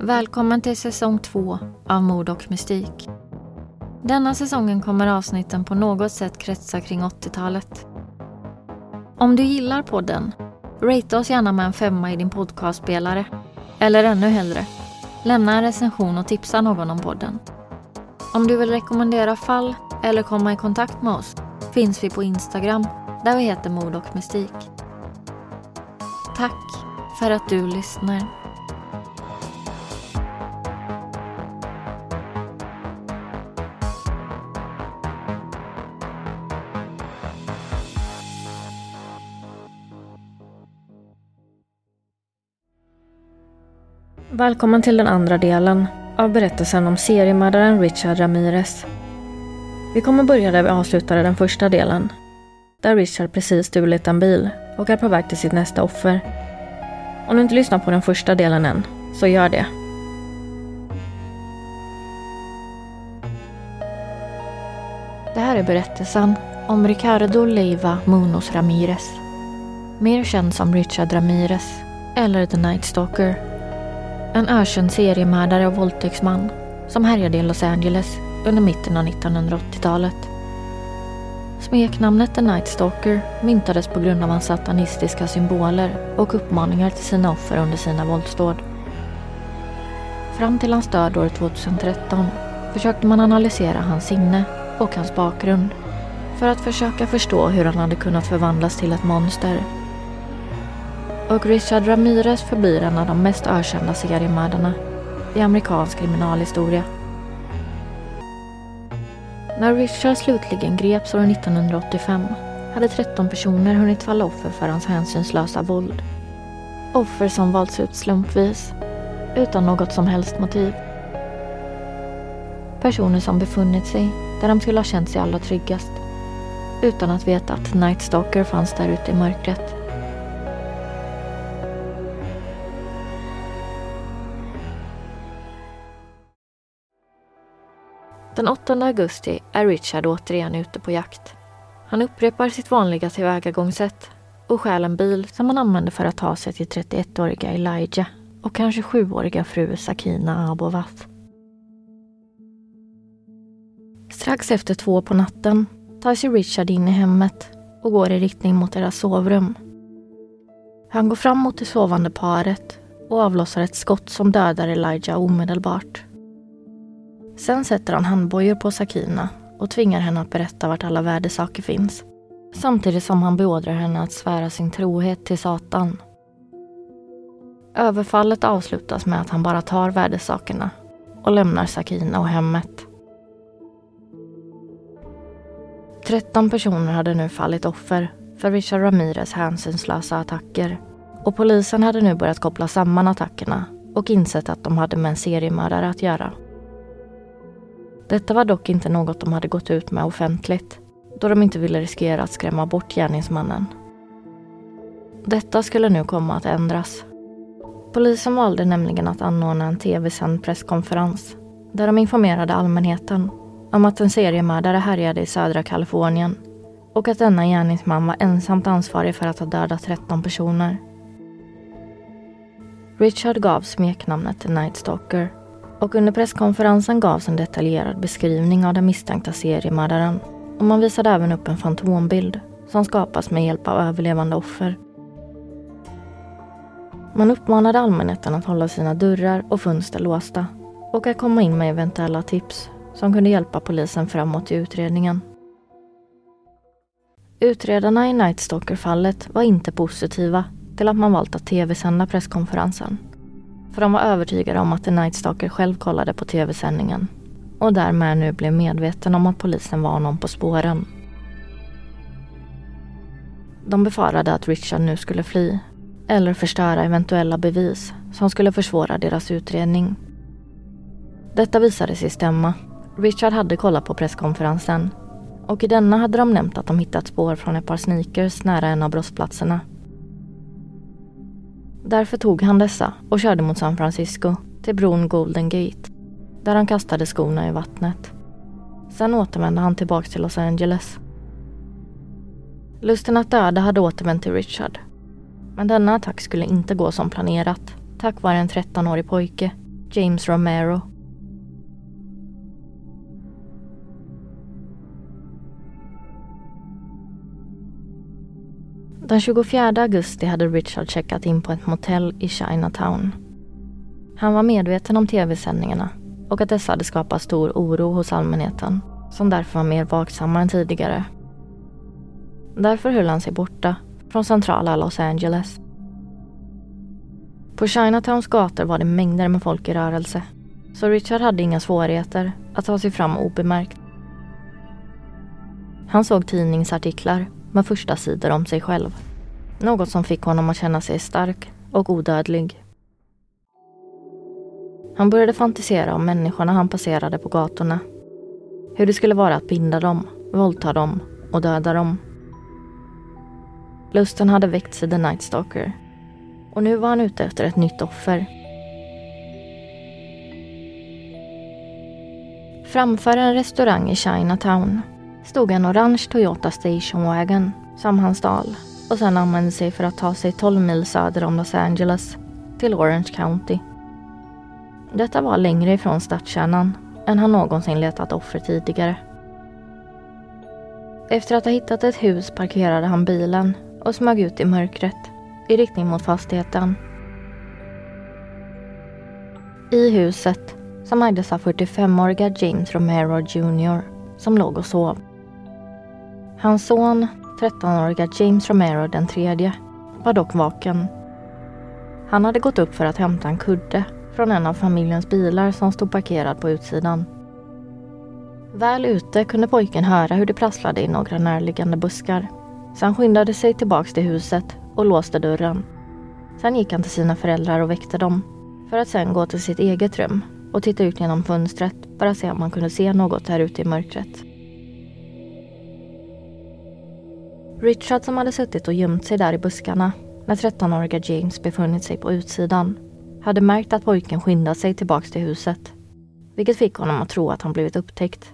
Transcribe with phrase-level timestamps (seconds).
[0.00, 1.58] Välkommen till säsong två
[1.88, 3.08] av Mord och mystik.
[4.02, 7.86] Denna säsongen kommer avsnitten på något sätt kretsa kring 80-talet.
[9.18, 10.32] Om du gillar podden,
[10.82, 13.24] rate oss gärna med en femma i din podcastspelare.
[13.78, 14.66] Eller ännu hellre,
[15.24, 17.38] lämna en recension och tipsa någon om podden.
[18.34, 21.36] Om du vill rekommendera fall eller komma i kontakt med oss
[21.72, 22.86] finns vi på Instagram
[23.24, 24.54] där vi heter Mord och mystik.
[26.36, 26.64] Tack
[27.18, 28.37] för att du lyssnar.
[44.38, 48.86] Välkommen till den andra delen av berättelsen om seriemördaren Richard Ramirez.
[49.94, 52.12] Vi kommer börja där vi avslutade den första delen.
[52.82, 56.20] Där Richard precis stulit en bil och är på väg till sitt nästa offer.
[57.28, 59.66] Om du inte lyssnar på den första delen än, så gör det.
[65.34, 66.34] Det här är berättelsen
[66.66, 69.10] om Ricardo Leiva Munoz Ramirez.
[69.98, 71.80] Mer känd som Richard Ramirez,
[72.16, 73.47] eller The Night Stalker.
[74.34, 76.50] En ökänd seriemördare och våldtäktsman
[76.88, 80.28] som härjade i Los Angeles under mitten av 1980-talet.
[81.60, 87.30] Smeknamnet The Night Stalker myntades på grund av hans satanistiska symboler och uppmaningar till sina
[87.30, 88.56] offer under sina våldsdåd.
[90.38, 92.26] Fram till hans död år 2013
[92.72, 94.44] försökte man analysera hans sinne
[94.78, 95.68] och hans bakgrund
[96.38, 99.77] för att försöka förstå hur han hade kunnat förvandlas till ett monster.
[101.30, 104.72] Och Richard Ramirez förblir en av de mest ökända seriemördarna
[105.34, 106.82] i amerikansk kriminalhistoria.
[109.60, 112.26] När Richard slutligen greps år 1985
[112.74, 116.02] hade 13 personer hunnit falla offer för hans hänsynslösa våld.
[116.94, 118.72] Offer som valts ut slumpvis,
[119.36, 120.74] utan något som helst motiv.
[122.80, 124.08] Personer som befunnit sig
[124.40, 125.92] där de skulle ha känt sig allra tryggast,
[126.82, 129.77] utan att veta att Night Stalker fanns där ute i mörkret.
[138.38, 141.34] Den 8 augusti är Richard återigen ute på jakt.
[141.86, 144.10] Han upprepar sitt vanliga tillvägagångssätt
[144.46, 148.06] och stjäl en bil som han använder för att ta sig till 31-åriga Elijah
[148.42, 151.06] och kanske 7-åriga fru Sakina Abovaf.
[154.10, 155.66] Strax efter två på natten
[156.02, 157.50] tar sig Richard in i hemmet
[157.82, 159.54] och går i riktning mot deras sovrum.
[160.90, 162.78] Han går fram mot det sovande paret
[163.08, 166.07] och avlossar ett skott som dödar Elijah omedelbart.
[167.38, 169.28] Sen sätter han handbojor på Sakina
[169.58, 172.04] och tvingar henne att berätta vart alla värdesaker finns.
[172.54, 176.02] Samtidigt som han beordrar henne att svära sin trohet till Satan.
[177.74, 180.70] Överfallet avslutas med att han bara tar värdesakerna
[181.22, 182.86] och lämnar Sakina och hemmet.
[186.06, 190.80] 13 personer hade nu fallit offer för Richard Ramirez hänsynslösa attacker
[191.24, 195.16] och polisen hade nu börjat koppla samman attackerna och insett att de hade med en
[195.16, 196.32] seriemördare att göra.
[198.08, 200.80] Detta var dock inte något de hade gått ut med offentligt
[201.20, 203.66] då de inte ville riskera att skrämma bort gärningsmannen.
[205.24, 207.04] Detta skulle nu komma att ändras.
[207.92, 211.36] Polisen valde nämligen att anordna en tv-sänd presskonferens
[211.72, 213.30] där de informerade allmänheten
[213.72, 216.36] om att en seriemördare härjade i södra Kalifornien
[216.92, 220.76] och att denna gärningsman var ensamt ansvarig för att ha dödat 13 personer.
[222.98, 225.37] Richard gav smeknamnet The Night Stalker
[225.78, 230.20] och under presskonferensen gavs en detaljerad beskrivning av den misstänkta seriemördaren
[230.58, 234.78] och man visade även upp en fantombild som skapas med hjälp av överlevande offer.
[237.14, 240.46] Man uppmanade allmänheten att hålla sina dörrar och fönster låsta
[240.92, 245.20] och att komma in med eventuella tips som kunde hjälpa polisen framåt i utredningen.
[247.40, 250.44] Utredarna i Night Stalker-fallet var inte positiva
[250.76, 252.98] till att man valt att tv-sända presskonferensen.
[253.78, 257.08] För de var övertygade om att The Night Stalker själv kollade på tv-sändningen
[257.58, 260.86] och därmed nu blev medveten om att polisen var någon på spåren.
[263.66, 265.58] De befarade att Richard nu skulle fly
[266.08, 269.96] eller förstöra eventuella bevis som skulle försvåra deras utredning.
[271.34, 272.54] Detta visade sig stämma.
[272.96, 274.90] Richard hade kollat på presskonferensen
[275.46, 278.68] och i denna hade de nämnt att de hittat spår från ett par sneakers nära
[278.68, 279.60] en av brottsplatserna.
[281.88, 285.90] Därför tog han dessa och körde mot San Francisco till bron Golden Gate
[286.42, 288.12] där han kastade skorna i vattnet.
[288.90, 290.98] Sen återvände han tillbaka till Los Angeles.
[292.80, 294.78] Lusten att döda hade återvänt till Richard.
[295.56, 299.50] Men denna attack skulle inte gå som planerat tack vare en 13-årig pojke
[299.90, 300.80] James Romero.
[309.08, 313.12] Den 24 augusti hade Richard checkat in på ett motell i Chinatown.
[314.16, 315.88] Han var medveten om tv-sändningarna
[316.30, 320.48] och att dessa hade skapat stor oro hos allmänheten som därför var mer vaksamma än
[320.48, 321.04] tidigare.
[322.56, 323.76] Därför höll han sig borta
[324.10, 325.60] från centrala Los Angeles.
[327.56, 330.22] På Chinatowns gator var det mängder med folk i rörelse
[330.74, 333.80] så Richard hade inga svårigheter att ta sig fram obemärkt.
[335.88, 338.96] Han såg tidningsartiklar med första sidor om sig själv.
[339.58, 342.64] Något som fick honom att känna sig stark och odödlig.
[344.96, 347.78] Han började fantisera om människorna han passerade på gatorna.
[348.76, 351.00] Hur det skulle vara att binda dem, våldta dem
[351.32, 351.98] och döda dem.
[353.92, 355.72] Lusten hade väckts i The Night Stalker.
[356.52, 358.26] Och nu var han ute efter ett nytt offer.
[362.66, 364.80] Framför en restaurang i Chinatown
[365.28, 368.56] stod en orange Toyota Station Wagon som han stal
[368.90, 372.16] och sen använde sig för att ta sig 12 mil söder om Los Angeles
[372.58, 373.58] till Orange County.
[374.92, 376.76] Detta var längre ifrån stadskärnan
[377.06, 378.96] än han någonsin letat offer tidigare.
[381.10, 383.54] Efter att ha hittat ett hus parkerade han bilen
[383.84, 385.10] och smög ut i mörkret
[385.48, 386.76] i riktning mot fastigheten.
[389.72, 390.54] I huset
[390.84, 394.98] som ägdes av 45-åriga James Romero Jr som låg och sov.
[396.40, 397.06] Hans son,
[397.40, 399.52] 13-åriga James Romero den tredje,
[400.04, 400.86] var dock vaken.
[402.10, 405.72] Han hade gått upp för att hämta en kudde från en av familjens bilar som
[405.72, 407.04] stod parkerad på utsidan.
[408.54, 412.28] Väl ute kunde pojken höra hur det prasslade i några närliggande buskar.
[412.74, 415.64] Så han skyndade sig tillbaks till huset och låste dörren.
[416.40, 418.22] Sen gick han till sina föräldrar och väckte dem.
[418.70, 420.20] För att sen gå till sitt eget rum
[420.52, 423.62] och titta ut genom fönstret för att se om han kunde se något här ute
[423.62, 424.24] i mörkret.
[427.60, 429.92] Richard som hade suttit och gömt sig där i buskarna
[430.26, 432.78] när 13-åriga James befunnit sig på utsidan
[433.22, 435.72] hade märkt att pojken skyndat sig tillbaks till huset.
[436.36, 438.32] Vilket fick honom att tro att han blivit upptäckt.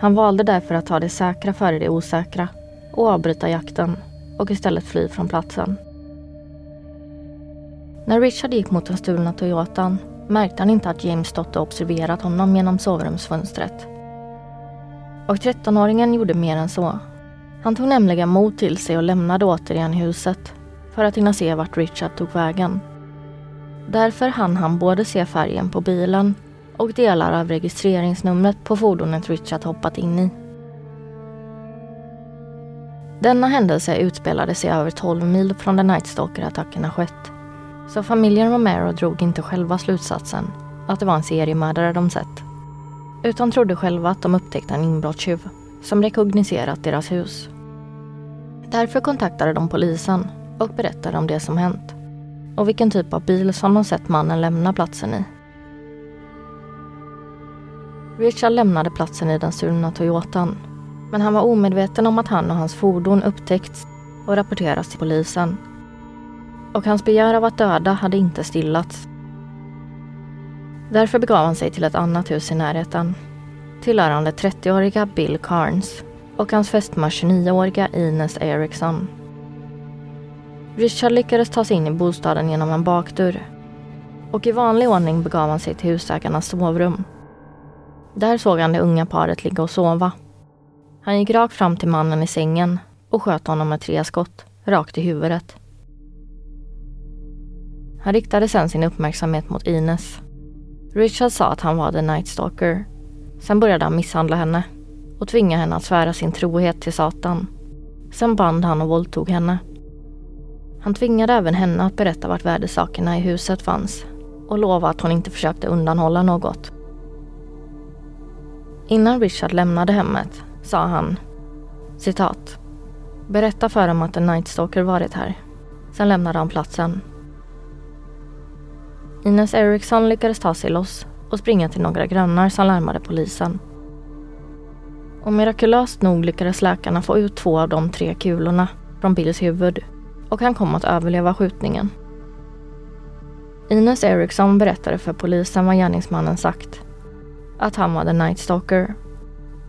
[0.00, 2.48] Han valde därför att ta det säkra före det osäkra
[2.92, 3.96] och avbryta jakten
[4.38, 5.76] och istället fly från platsen.
[8.06, 12.22] När Richard gick mot den stulna Toyotan märkte han inte att James stått och observerat
[12.22, 13.86] honom genom sovrumsfönstret.
[15.28, 16.98] Och 13-åringen gjorde mer än så.
[17.62, 20.52] Han tog nämligen mod till sig och lämnade återigen huset
[20.94, 22.80] för att hinna se vart Richard tog vägen.
[23.88, 26.34] Därför hann han både se färgen på bilen
[26.76, 30.30] och delar av registreringsnumret på fordonet Richard hoppat in i.
[33.20, 37.32] Denna händelse utspelade sig över 12 mil från där Nightstalker-attackerna skett.
[37.88, 40.44] Så familjen Romero drog inte själva slutsatsen
[40.88, 42.42] att det var en seriemördare de sett.
[43.22, 45.48] Utan trodde själva att de upptäckte en inbrottstjuv
[45.82, 47.48] som rekogniserat deras hus.
[48.70, 50.26] Därför kontaktade de polisen
[50.58, 51.94] och berättade om det som hänt
[52.56, 55.24] och vilken typ av bil som de sett mannen lämna platsen i.
[58.18, 60.56] Richard lämnade platsen i den stulna Toyotan
[61.10, 63.86] men han var omedveten om att han och hans fordon upptäckts
[64.26, 65.58] och rapporterats till polisen.
[66.74, 69.08] Och hans begär av att döda hade inte stillats.
[70.90, 73.14] Därför begav han sig till ett annat hus i närheten.
[73.82, 76.04] Tillhörande 30-åriga Bill Carnes
[76.36, 79.08] och hans fästmö 29-åriga Ines Eriksson.
[80.76, 83.48] Richard lyckades ta sig in i bostaden genom en bakdörr.
[84.32, 87.04] Och i vanlig ordning begav han sig till husägarnas sovrum.
[88.14, 90.12] Där såg han det unga paret ligga och sova.
[91.02, 92.78] Han gick rakt fram till mannen i sängen
[93.10, 95.56] och sköt honom med tre skott, rakt i huvudet.
[98.00, 100.20] Han riktade sen sin uppmärksamhet mot Ines.
[100.94, 102.84] Richard sa att han var The Night Stalker.
[103.40, 104.62] Sen började han misshandla henne
[105.18, 107.46] och tvinga henne att svära sin trohet till Satan.
[108.12, 109.58] Sen band han och våldtog henne.
[110.80, 114.06] Han tvingade även henne att berätta vart värdesakerna i huset fanns
[114.48, 116.72] och lova att hon inte försökte undanhålla något.
[118.88, 121.18] Innan Richard lämnade hemmet sa han
[121.96, 122.58] citat.
[123.28, 125.34] Berätta för dem att en Nightstalker varit här.
[125.92, 127.00] Sen lämnade han platsen.
[129.24, 133.58] Ines Eriksson lyckades ta sig loss och springa till några grannar som larmade polisen.
[135.22, 138.68] Och mirakulöst nog lyckades läkarna få ut två av de tre kulorna
[139.00, 139.84] från Bills huvud
[140.28, 141.90] och han kom att överleva skjutningen.
[143.70, 146.80] Ines Eriksson berättade för polisen vad gärningsmannen sagt.
[147.58, 148.94] Att han var The Nightstalker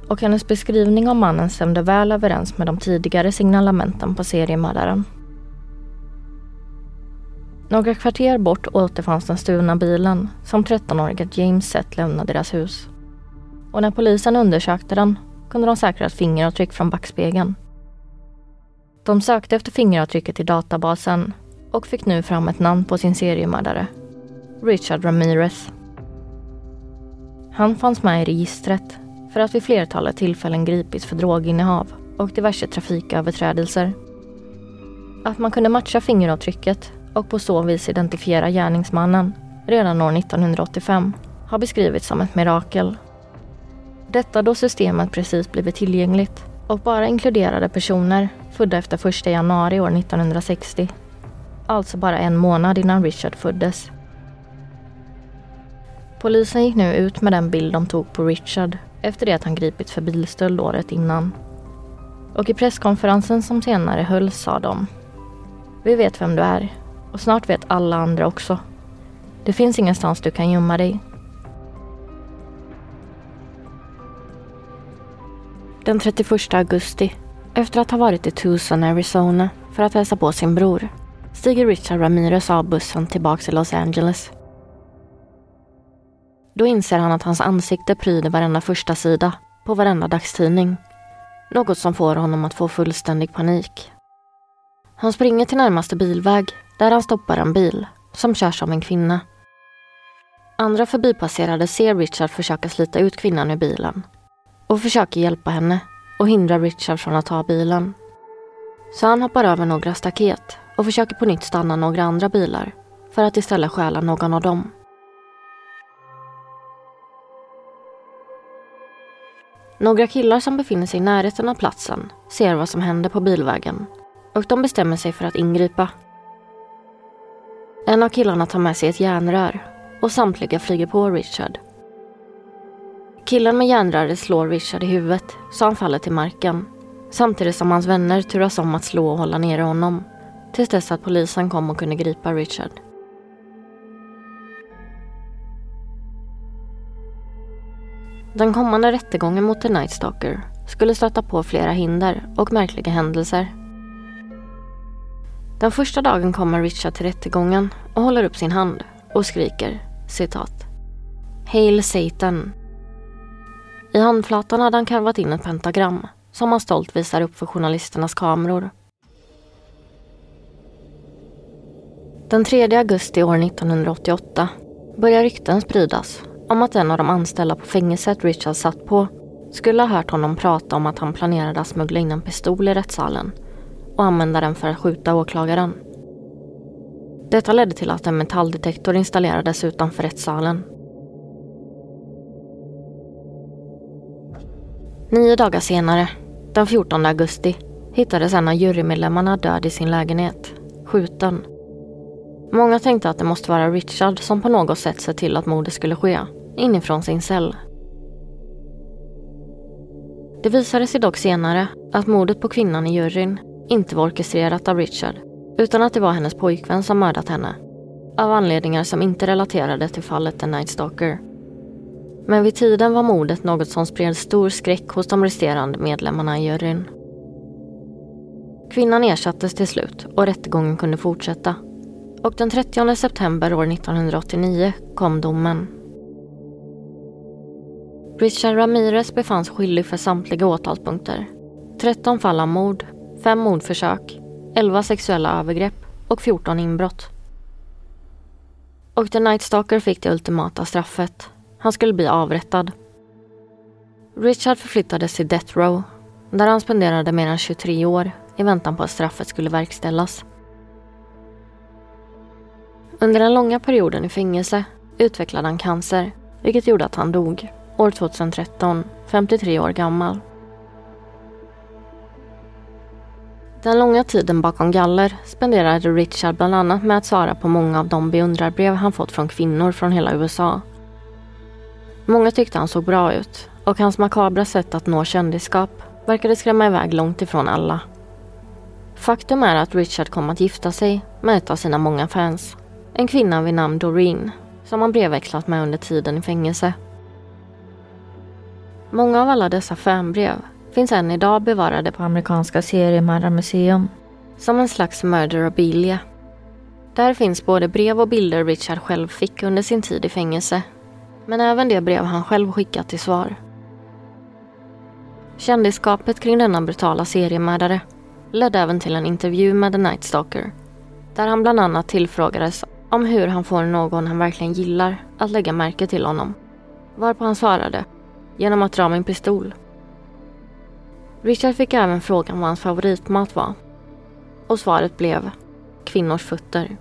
[0.07, 5.03] och hennes beskrivning av mannen stämde väl överens med de tidigare signalementen på seriemördaren.
[7.69, 12.87] Några kvarter bort återfanns den stulna bilen som 13-åriga James sett lämna deras hus.
[13.71, 17.55] Och när polisen undersökte den kunde de säkra ett fingeravtryck från backspegeln.
[19.03, 21.33] De sökte efter fingeravtrycket i databasen
[21.71, 23.87] och fick nu fram ett namn på sin seriemördare.
[24.63, 25.69] Richard Ramirez.
[27.53, 28.97] Han fanns med i registret
[29.33, 33.93] för att vid flertalet tillfällen gripits för droginnehav och diverse trafiköverträdelser.
[35.25, 39.33] Att man kunde matcha fingeravtrycket och på så vis identifiera gärningsmannen
[39.67, 41.13] redan år 1985
[41.47, 42.97] har beskrivits som ett mirakel.
[44.07, 49.97] Detta då systemet precis blivit tillgängligt och bara inkluderade personer födda efter 1 januari år
[49.97, 50.89] 1960.
[51.65, 53.91] Alltså bara en månad innan Richard föddes.
[56.19, 59.55] Polisen gick nu ut med den bild de tog på Richard efter det att han
[59.55, 61.31] gripits för bilstöld året innan.
[62.35, 64.87] Och i presskonferensen som senare hölls sa de
[65.83, 66.73] Vi vet vem du är
[67.11, 68.59] och snart vet alla andra också.
[69.45, 70.99] Det finns ingenstans du kan gömma dig.
[75.85, 77.13] Den 31 augusti,
[77.53, 80.87] efter att ha varit i Tucson, Arizona för att hälsa på sin bror,
[81.33, 84.31] stiger Richard Ramirez av bussen tillbaka till Los Angeles.
[86.53, 89.33] Då inser han att hans ansikte pryder varenda första sida
[89.65, 90.77] på varenda dagstidning.
[91.51, 93.91] Något som får honom att få fullständig panik.
[94.95, 96.45] Han springer till närmaste bilväg
[96.79, 99.19] där han stoppar en bil som körs av en kvinna.
[100.57, 104.03] Andra förbipasserade ser Richard försöka slita ut kvinnan ur bilen
[104.67, 105.79] och försöker hjälpa henne
[106.19, 107.93] och hindra Richard från att ta bilen.
[108.93, 112.71] Så han hoppar över några staket och försöker på nytt stanna några andra bilar
[113.11, 114.71] för att istället stjäla någon av dem.
[119.77, 123.85] Några killar som befinner sig i närheten av platsen ser vad som händer på bilvägen
[124.35, 125.89] och de bestämmer sig för att ingripa.
[127.89, 129.59] En av killarna tar med sig ett järnrör
[130.01, 131.59] och samtliga flyger på Richard.
[133.25, 136.65] Killen med järnröret slår Richard i huvudet så han faller till marken
[137.09, 140.03] samtidigt som hans vänner turas om att slå och hålla nere honom
[140.53, 142.71] tills dess att polisen kom och kunde gripa Richard.
[148.33, 153.58] Den kommande rättegången mot The Night Stalker skulle stöta på flera hinder och märkliga händelser.
[155.59, 160.65] Den första dagen kommer Richard till rättegången och håller upp sin hand och skriker citat
[161.47, 162.51] Hail Satan.
[163.93, 168.13] I handflatan hade han karvat in ett pentagram som han stolt visar upp för journalisternas
[168.13, 168.69] kameror.
[172.29, 174.49] Den 3 augusti år 1988
[174.97, 179.07] börjar rykten spridas om att en av de anställda på fängelset Richard satt på
[179.51, 182.73] skulle ha hört honom prata om att han planerade att smuggla in en pistol i
[182.73, 183.31] rättssalen
[183.99, 185.73] och använda den för att skjuta åklagaren.
[187.31, 190.63] Detta ledde till att en metalldetektor installerades utanför rättssalen.
[195.11, 196.09] Nio dagar senare,
[196.53, 197.57] den 14 augusti,
[197.93, 200.53] hittades en av jurymedlemmarna död i sin lägenhet,
[200.85, 201.45] skjuten.
[202.51, 205.73] Många tänkte att det måste vara Richard som på något sätt sett till att mordet
[205.73, 206.19] skulle ske
[206.57, 207.55] inifrån sin cell.
[210.43, 213.39] Det visade sig dock senare att mordet på kvinnan i juryn
[213.69, 215.15] inte var orkestrerat av Richard
[215.57, 217.55] utan att det var hennes pojkvän som mördat henne.
[218.17, 221.19] Av anledningar som inte relaterade till fallet The Night Stalker.
[222.27, 226.45] Men vid tiden var mordet något som spred stor skräck hos de resterande medlemmarna i
[226.45, 226.89] juryn.
[228.71, 231.55] Kvinnan ersattes till slut och rättegången kunde fortsätta.
[232.23, 235.67] Och den 30 september år 1989 kom domen.
[238.19, 241.25] Richard Ramirez befanns skyldig för samtliga åtalspunkter.
[241.81, 242.85] 13 fall av mord,
[243.23, 244.19] Fem mordförsök,
[244.55, 247.09] 11 sexuella övergrepp och 14 inbrott.
[248.93, 251.29] Och The Night Stalker fick det ultimata straffet.
[251.59, 252.71] Han skulle bli avrättad.
[254.17, 255.83] Richard förflyttades till Death Row
[256.31, 260.25] där han spenderade mer än 23 år i väntan på att straffet skulle verkställas.
[262.99, 264.63] Under den långa perioden i fängelse
[264.97, 266.11] utvecklade han cancer
[266.41, 270.19] vilket gjorde att han dog år 2013, 53 år gammal.
[273.63, 277.87] Den långa tiden bakom galler spenderade Richard bland annat med att svara på många av
[277.87, 280.61] de beundrarbrev han fått från kvinnor från hela USA.
[282.05, 285.69] Många tyckte han såg bra ut och hans makabra sätt att nå kändisskap
[286.05, 287.79] verkade skrämma iväg långt ifrån alla.
[288.95, 292.57] Faktum är att Richard kom att gifta sig med ett av sina många fans.
[292.93, 294.31] En kvinna vid namn Doreen
[294.65, 296.73] som han brevväxlat med under tiden i fängelse.
[298.89, 300.35] Många av alla dessa fanbrev
[300.79, 303.89] finns än idag bevarade på amerikanska seriemördarmuseum
[304.37, 305.99] som en slags murderabilia.
[306.95, 310.61] Där finns både brev och bilder Richard själv fick under sin tid i fängelse.
[311.25, 313.35] Men även det brev han själv skickat till svar.
[315.37, 317.81] Kändisskapet kring denna brutala seriemördare
[318.31, 320.51] ledde även till en intervju med The Night Stalker.
[321.15, 325.53] Där han bland annat tillfrågades om hur han får någon han verkligen gillar att lägga
[325.53, 326.33] märke till honom.
[326.95, 327.85] Varpå han svarade,
[328.37, 329.53] genom att dra min pistol.
[331.21, 333.53] Richard fick även frågan vad hans favoritmat var.
[334.47, 335.29] Och svaret blev
[335.85, 336.77] kvinnors fötter.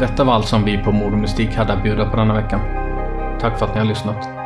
[0.00, 2.60] Detta var allt som vi på Mord och Mystik hade att bjuda på denna veckan.
[3.40, 4.39] Tack för att ni har lyssnat.